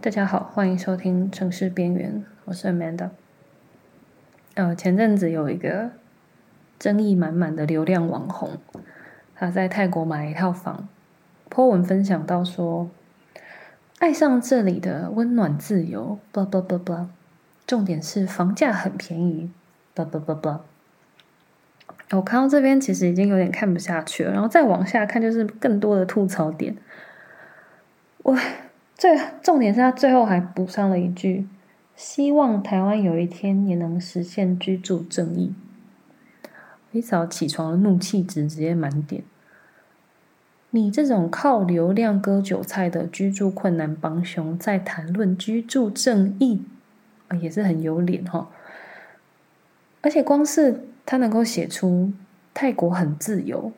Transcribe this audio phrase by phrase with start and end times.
[0.00, 3.10] 大家好，欢迎收听《城市边缘》，我是 Amanda。
[4.54, 5.92] 呃，前阵子有一个
[6.78, 8.58] 争议满满的流量网红，
[9.36, 10.88] 他在泰国买了一套房
[11.48, 12.90] ，po 文分享到说，
[14.00, 17.06] 爱上这里的温暖自由，blah blah blah blah，
[17.64, 19.52] 重点是房价很便宜
[19.94, 20.60] ，blah blah blah blah。
[22.14, 26.76] 我看到这边其实已经有点看不下去了，然后再往下看就是更多的吐槽点。
[28.18, 28.36] 我
[28.94, 31.48] 最重点是他最后还补上了一句
[31.96, 35.54] ：“希望台湾有一天也能实现居住正义。”
[36.92, 39.22] 一早起床的怒气值直接满点。
[40.70, 46.62] 你这种靠流量割韭菜的居住困难帮凶，在谈论居住正义，
[47.28, 48.50] 啊，也是很有脸哈。
[50.02, 50.88] 而且光是。
[51.04, 52.12] 他能够写出
[52.54, 53.72] 泰国很自由，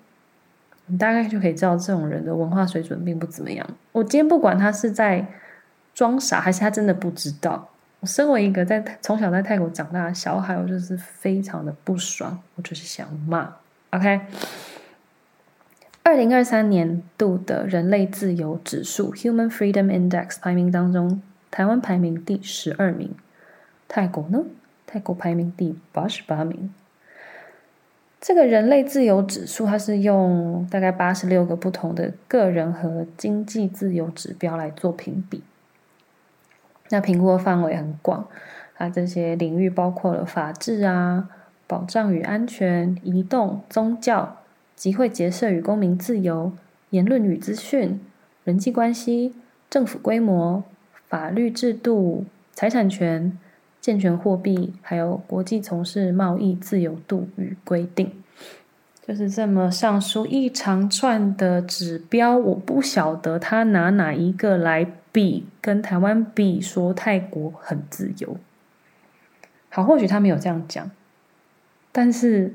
[0.86, 3.66] 你大概就可以知道这种人的文化水准并不怎么样。
[3.92, 5.26] 我今天不管他是在
[5.94, 7.68] 装傻，还是他真的不知道。
[8.00, 13.56] 我身为一个在从小在泰国长大的小孩，我就是非常的不爽，我就是想骂。
[13.90, 14.20] OK，
[16.02, 23.14] 二零二三年度的人类自由指数 （Human Freedom Index） 排名当中，台湾排名第十二名，
[23.88, 24.42] 泰国呢？
[24.86, 26.74] 泰国排名第八十八名。
[28.26, 35.42] 这个人类自由指数，它是用大概八十六个不同的个人和经济自由指标来做评比。
[36.88, 38.26] 那评估的范围很广，
[38.78, 41.28] 啊，这些领域包括了法治啊、
[41.66, 44.38] 保障与安全、移动、宗教、
[44.74, 46.50] 集会结社与公民自由、
[46.88, 48.00] 言论与资讯、
[48.44, 49.34] 人际关系、
[49.68, 50.64] 政府规模、
[51.10, 53.38] 法律制度、财产权。
[53.84, 58.10] 健全货币，还有国际从事贸易自由度与规定，
[59.06, 68.38] 就是这么上述一长串的指标，我不晓得他拿哪一个来比，跟台湾比，说泰国很自由。
[69.68, 70.90] 好，或许他没有这样讲，
[71.92, 72.54] 但是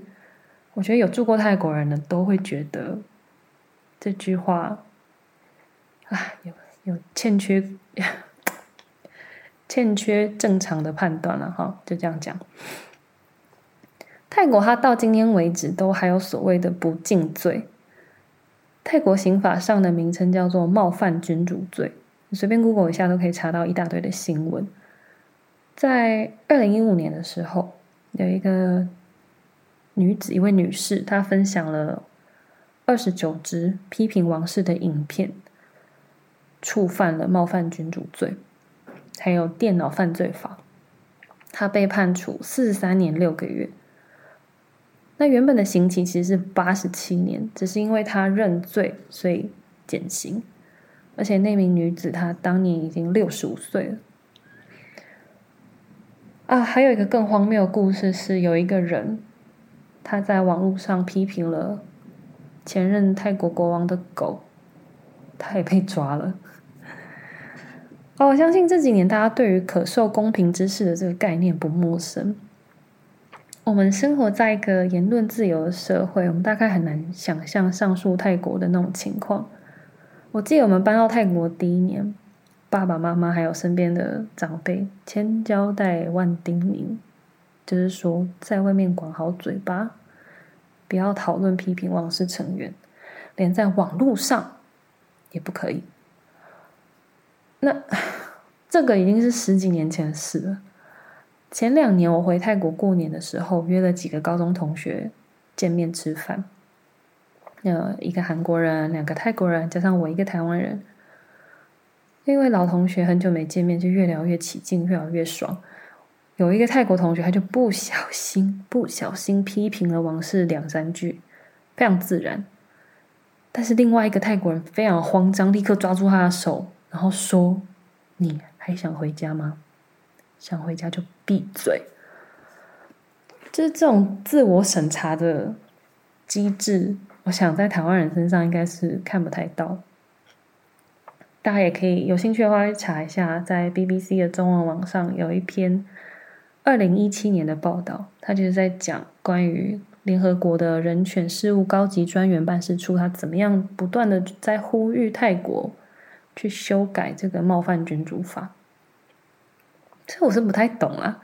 [0.73, 2.97] 我觉得有住过泰国人的都会觉得
[3.99, 4.79] 这句话
[6.07, 6.51] 啊，有
[6.85, 7.63] 有欠缺。
[9.69, 12.37] 欠缺正常的判断了哈，就这样讲。
[14.29, 17.67] 泰国它到今天为止都还有所谓的不敬罪，
[18.83, 21.93] 泰国刑法上的名称叫做冒犯君主罪，
[22.29, 24.67] 你随便 Google 一下都可以查到一大堆的新闻。
[25.75, 27.73] 在二零一五年的时候，
[28.13, 28.87] 有一个
[29.93, 32.03] 女子，一位女士，她分享了
[32.85, 35.31] 二十九支批评王室的影片，
[36.61, 38.35] 触犯了冒犯君主罪。
[39.19, 40.57] 还有电脑犯罪法，
[41.51, 43.69] 他被判处四十三年六个月。
[45.17, 49.51] 那原本的刑期其实是八十七年，只是因为他认罪，所以
[49.85, 50.41] 减刑。
[51.17, 53.97] 而且那名女子她当年已经六十五岁了。
[56.47, 59.19] 啊，还有一个更荒谬的故事是，有一个人
[60.01, 61.83] 他在网络上批评了
[62.65, 64.41] 前任泰国国王的狗，
[65.37, 66.35] 他也被抓了。
[68.19, 72.35] 哦，我相信这几年大家对于可受公平之事的这个概念不陌生。
[73.63, 79.47] 我们生活在一个言论自由的社会，我们大概很难想象上述泰国的那种情况。
[80.33, 82.13] 我记得我们搬到泰国第一年，
[82.69, 86.97] 爸爸妈妈还有身边的长辈千交代万叮咛，
[87.65, 89.91] 就是说在外面管好嘴巴，
[90.89, 92.73] 不要讨论批评王室成员，
[93.37, 94.57] 连在网络上
[95.31, 95.81] 也不可以。
[97.61, 97.83] 那
[98.69, 100.61] 这个已经是十几年前的事了。
[101.51, 105.09] 前两年我回泰国过年的时候，约了几个高中同学
[105.55, 106.43] 见面吃饭。
[107.63, 110.81] 呃，一个韩国人，两个泰国人，加上我一个台湾人。
[112.25, 115.57] 因为老同学很久没见面，就越聊越起劲，越聊越爽。
[116.37, 121.19] 有一个泰国同学，他就不小心不小心批评了王室两三句，
[121.75, 122.45] 非常自然。
[123.51, 126.67] 但是另外一个泰国人非常慌张，立刻抓住他的手。
[126.89, 127.61] 然后说
[128.17, 129.57] ：“你还想回家吗？
[130.39, 131.83] 想回家就闭嘴。”
[133.51, 135.53] 就是这种自我审查的
[136.27, 139.79] 机制，我想在台湾人身上应该是看不太到。
[141.41, 145.83] 大家也可以有兴趣的话查一下，在 BBC 的中文网上有一篇
[146.63, 155.71] 二零一七年的报道，他就是在讲关于联合国的人权事务高级专员办事处，他怎么样不断的在呼吁泰国。
[156.39, 158.51] 去修改这个冒犯君主法，
[160.07, 161.21] 这我是不太懂啊。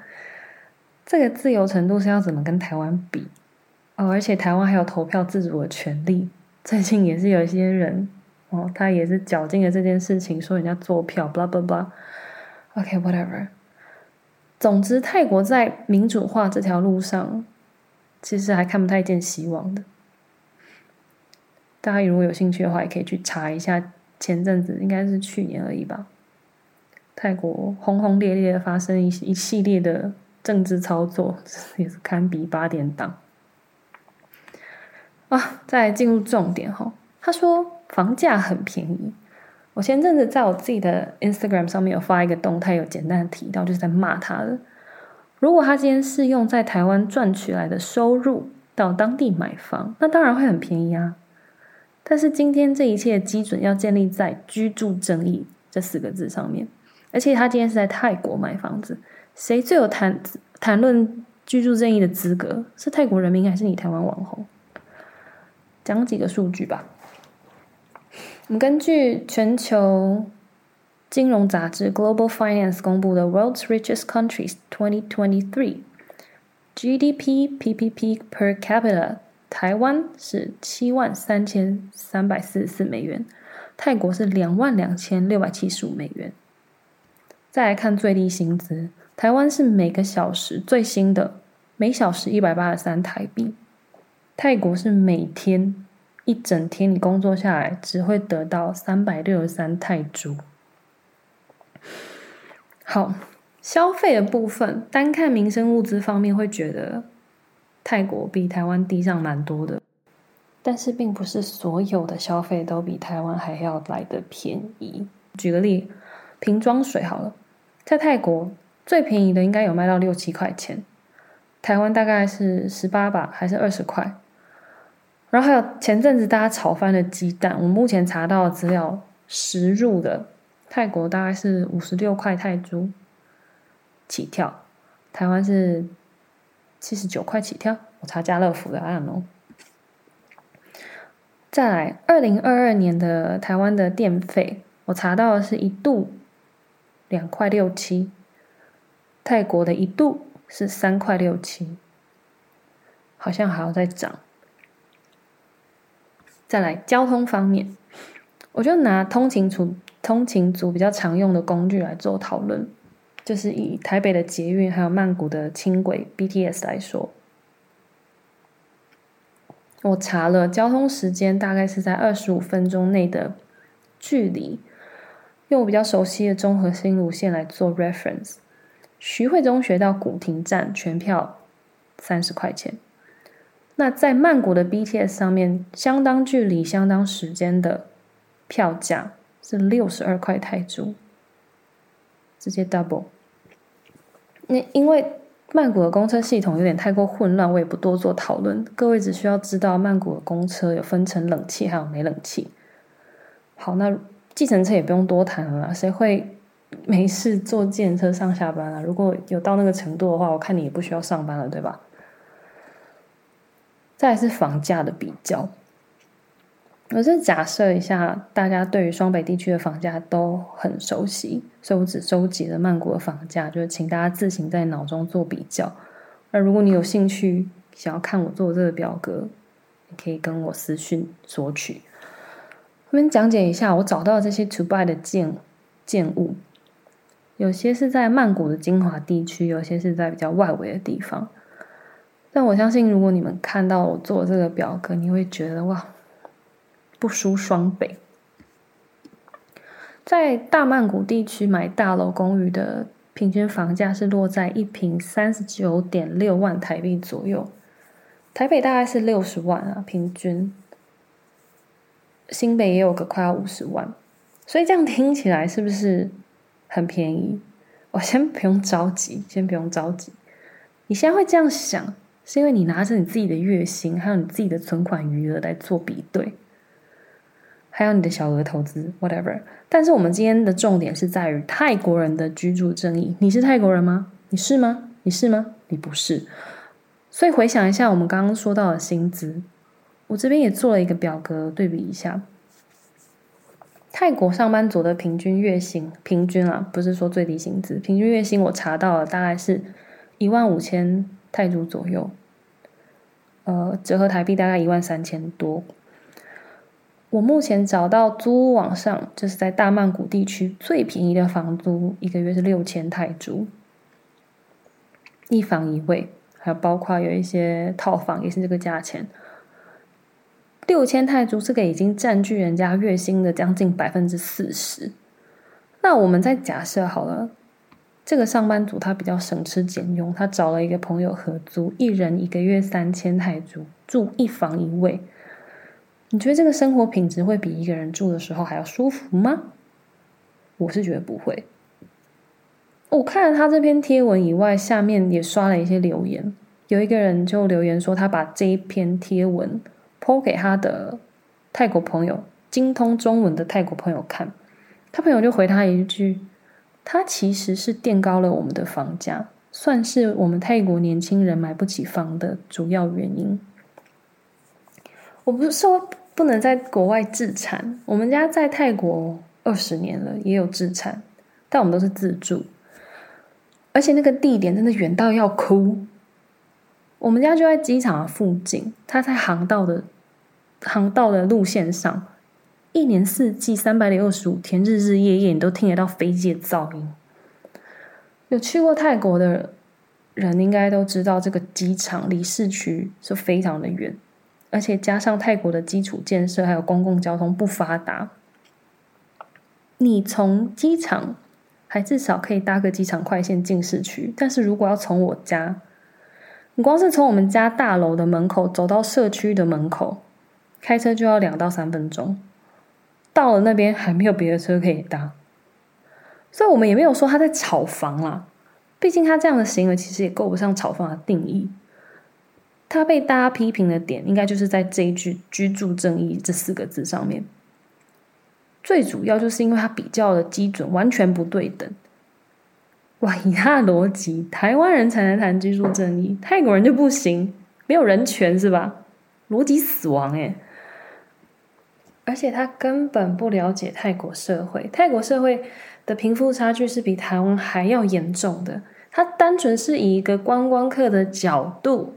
[1.05, 3.29] 这个自由程度是要怎么跟台湾比？
[3.95, 6.29] 哦，而且台湾还有投票自主的权利。
[6.65, 8.09] 最近也是有一些人
[8.49, 11.85] 哦，他也是绞尽了这件事情，说人家做票，blah blah blah。
[12.73, 13.47] OK，whatever。
[14.59, 17.45] 总之，泰国在民主化这条路上，
[18.21, 19.81] 其实还看不太见希望的。
[21.79, 26.07] 大家如果有兴趣的话，也可以去查一下，前阵子应该是去年而已吧。
[27.15, 30.11] 泰国轰轰烈烈的发生一一系列的
[30.43, 31.37] 政治操作，
[31.77, 33.17] 也是堪比八点档。
[35.29, 36.93] 啊，再进入重点哈。
[37.21, 39.13] 他说房价很便宜。
[39.73, 44.57] 我前阵子在我自己的 Instagram 上面有发一个动态，有简单的提到，就是在骂他的。
[45.39, 51.15] 如果他今天是用在台湾赚取来的收入到当地买房，那当然会很便宜啊。
[52.07, 56.67] 但是今天这一切基准要建立在居住正义这四个字上面，
[57.11, 58.99] 而且他今天是在泰国买房子，
[59.35, 60.21] 谁最有谈
[60.59, 62.63] 谈论居住正义的资格？
[62.77, 64.45] 是泰国人民还是你台湾网红？
[65.83, 66.85] 讲几个数据吧。
[68.47, 70.25] 我们根据全球
[71.09, 75.77] 金融杂志 Global Finance 公布的 World's Richest Countries 2023
[76.75, 79.17] GDP PPP per capita，
[79.49, 83.25] 台湾是七万三千三百四十四美元，
[83.77, 86.31] 泰国是两万两千六百七十五美元。
[87.51, 91.35] 再来看最低薪资，台湾是每个小时最新的
[91.77, 93.55] 每小时一百八十三台币。
[94.35, 95.73] 泰国是每天
[96.25, 100.35] 一整天你工作下来只会得到三百六十三泰铢。
[102.83, 103.13] 好，
[103.61, 107.05] 消费的部分，单看民生物资方面会觉得
[107.85, 109.79] 泰国比台湾低上蛮多的，
[110.63, 115.07] 但是并不是所有的消费都比台湾还要来的便宜。
[115.37, 115.91] 举个例，
[116.39, 117.35] 瓶装水好了，
[117.83, 118.49] 在泰国
[118.87, 120.83] 最便宜的应该有卖到六七块钱，
[121.61, 124.15] 台湾大概是十八吧，还是二十块？
[125.29, 130.25] 然后还有前阵子大家炒翻的鸡蛋，我目前查到的资料，实入的
[130.69, 132.89] 泰国大概是五十六块泰铢
[134.07, 134.63] 起跳，
[135.13, 135.85] 台湾是
[136.85, 137.75] 七十九块起跳。
[138.01, 139.23] 我查家乐福的案哦。
[141.49, 146.11] 再来，二零二二年的台湾的电费，我查到的是一度
[147.09, 148.11] 两块六七，
[149.23, 151.75] 泰国的一度是三块六七，
[153.17, 154.19] 好像还要再涨。
[156.47, 157.75] 再来交通方面，
[158.51, 162.69] 我就拿通勤族通勤族比较常用的工具来做讨论，
[163.25, 167.11] 就是以台北的捷运还有曼谷的轻轨 BTS 来说，
[169.81, 173.33] 我查了交通时间大概是在二十五分钟内的
[173.99, 174.59] 距离，
[175.47, 178.35] 用我比较熟悉的综合新路线来做 reference，
[178.99, 181.39] 徐汇中学到古亭站全票
[181.97, 182.75] 三十块钱。
[183.77, 187.87] 那在曼谷的 BTS 上面，相当距离、相当时间的
[188.47, 190.93] 票价是六十二块泰铢，
[192.39, 193.05] 直接 double。
[194.47, 195.05] 那因为
[195.53, 198.65] 曼谷的公车系统有点太过混乱，我也不多做讨论。
[198.75, 202.49] 各位只需要知道曼谷的公车有分成冷气还有没冷气。
[203.55, 203.97] 好，那
[204.33, 206.37] 计程车也不用多谈了，谁会
[206.85, 208.81] 没事坐计程车上下班啊？
[208.81, 211.79] 如果有到那个程度的话，我看你也不需要上班了，对吧？
[213.95, 215.47] 再是房价的比较，
[216.95, 225.75] 我是假设一下，大家对于双北地区的房价都很熟悉，所以我只收集了曼谷的房价，就是请大家自行在脑中做比较。
[226.31, 229.27] 那如果你有兴趣想要看我做这个表格，
[229.89, 231.81] 你可以跟我私讯索取。
[232.91, 235.35] 我们讲解一下我找到这些 to buy 的建
[235.85, 236.35] 建物，
[237.35, 241.27] 有些是在曼谷的精华地区，有些是在比较外围的地方。
[242.31, 245.85] 但我相信，如果你们看到我做这个表格，你会觉得哇，
[246.99, 247.97] 不输双北。
[250.03, 257.51] 在大曼谷地区买大楼公寓的平均房价是落在一平三十九点六万台币左右，
[258.33, 260.53] 台北大概是六十万啊，平均。
[262.29, 263.93] 新北也有个快要五十万，
[264.45, 266.09] 所以这样听起来是不是
[266.67, 267.39] 很便宜？
[267.91, 270.11] 我先不用着急，先不用着急。
[270.87, 271.93] 你现在会这样想？
[272.25, 276.33] 是因为你拿着你自己的月薪，还有你自己的存款余额来做比对，
[277.77, 279.37] 还有你的小额投资，whatever。
[279.67, 283.17] 但是我们今天的重点是在于泰国人的居住正义。
[283.19, 284.07] 你是泰国人吗？
[284.29, 284.89] 你是吗？
[285.03, 285.47] 你是吗？
[285.67, 286.25] 你不是。
[287.11, 289.41] 所以回想一下我们刚刚说到的薪资，
[290.07, 292.21] 我这边也做了一个表格对比一下。
[293.91, 299.61] 泰国上班族的平均月薪，平均啊，不是说最低薪资，平均月薪我查到了大概是
[300.17, 301.05] 一万五千。
[301.33, 302.09] 泰铢左右，
[303.43, 305.61] 呃，折合台币大概一万三千多。
[307.15, 313.47] 我目前找到租屋网上，就是在大曼谷地区最便宜的房租，一个月是六千泰铢，
[315.29, 319.07] 一房一卫，还有包括有一些套房也是这个价钱。
[320.67, 324.91] 六千泰铢这个已经占据人家月薪的将近百分之四十。
[325.83, 327.29] 那我们再假设好了，
[328.03, 334.99] 这个上班族他比较省吃俭用，他找了一个朋友合租，一人一个月三千泰铢，住一房一卫。
[336.15, 339.43] 你觉得这个生活品质会比一个人住的时候还要舒服吗？
[340.55, 341.43] 我是觉得不会。
[342.87, 346.33] 我看了他这篇贴文以外，下面也刷了一些留言。
[346.69, 349.59] 有一个人就留言说，他把这一篇贴文
[349.99, 350.97] 抛给他的
[351.51, 354.31] 泰国朋友，精通中文的泰国朋友看。
[354.93, 356.21] 他朋友就回他一句
[356.85, 363.37] ：“他其实是垫高了我们的房价，算是我们泰国年轻人买不起房的主要原因。”
[365.25, 371.03] 我不是说不能在国外自产，我们家在泰国二十年了，也有自产，
[371.49, 372.45] 但我们都是自助，
[373.73, 375.85] 而且那个地点真的远到要哭。
[376.99, 379.83] 我们家就在机场附近，它在航道的
[380.63, 382.07] 航道的路线上，
[382.71, 386.89] 一年四季三百六十五天，日日夜夜你都听得到飞机的噪音。
[388.29, 389.53] 有去过泰国的
[390.13, 393.95] 人应该都知道，这个机场离市区是非常的远。
[394.55, 398.07] 而且加上泰国的基础建设还有公共交通不发达，
[399.79, 401.17] 你从机场
[401.67, 404.13] 还至少可以搭个机场快线进市区。
[404.15, 405.59] 但是如果要从我家，
[406.53, 409.97] 你光是从我们家大楼的门口走到社区的门口，
[410.61, 412.17] 开车就要两到三分钟。
[413.11, 415.11] 到了那边还没有别的车可以搭，
[416.31, 418.25] 所以我们也没有说他在炒房啦。
[418.79, 421.49] 毕竟他这样的行为其实也够不上炒房的定义。
[422.67, 427.23] 他被大家批评的点，应该就是在这一句“居住正义”这四个字上面。
[428.63, 431.69] 最主要就是因为他比较的基准完全不对等。
[433.01, 437.31] 哇，以他的逻辑，台湾人才能谈居住正义，泰国人就不行，
[437.67, 438.77] 没有人权是吧？
[439.29, 440.33] 逻辑死亡诶。
[442.05, 445.43] 而且他根本不了解泰国社会，泰国社会
[445.85, 448.61] 的贫富差距是比台湾还要严重的。
[448.91, 451.93] 他单纯是以一个观光客的角度。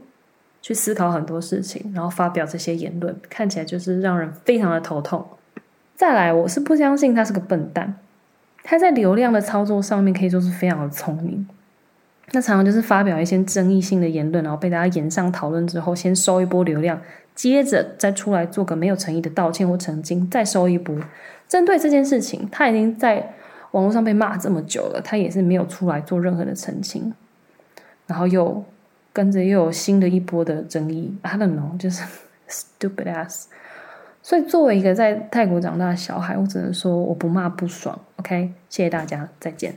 [0.61, 5.25] 去思考很多事情，然后发表这些言论，看起来就是让人非常的头痛。
[5.95, 7.95] 再来，我是不相信他是个笨蛋，
[8.63, 11.47] 他在流量的操作上面可以说是非常的聪明。
[12.31, 17.01] 那常常就是发表一些争议性的言论，然后被大家延上讨论之后，先收一波流量，
[17.33, 20.95] 接着再出来做个没有诚意的道歉或澄清，再收一波。
[21.47, 23.33] 针对这件事情，他已经在
[23.71, 27.13] 网络上被骂这么久了，他也是没有出来做任何的澄清，
[28.05, 28.63] 然后又。
[29.11, 32.03] 跟着又有新的一波的争议，I don't know，就是
[32.47, 33.45] stupid ass。
[34.21, 37.97] 所以作为一个在泰国长大的小孩，我只能说我不骂不爽。
[38.17, 39.73] OK，谢谢大家，再见。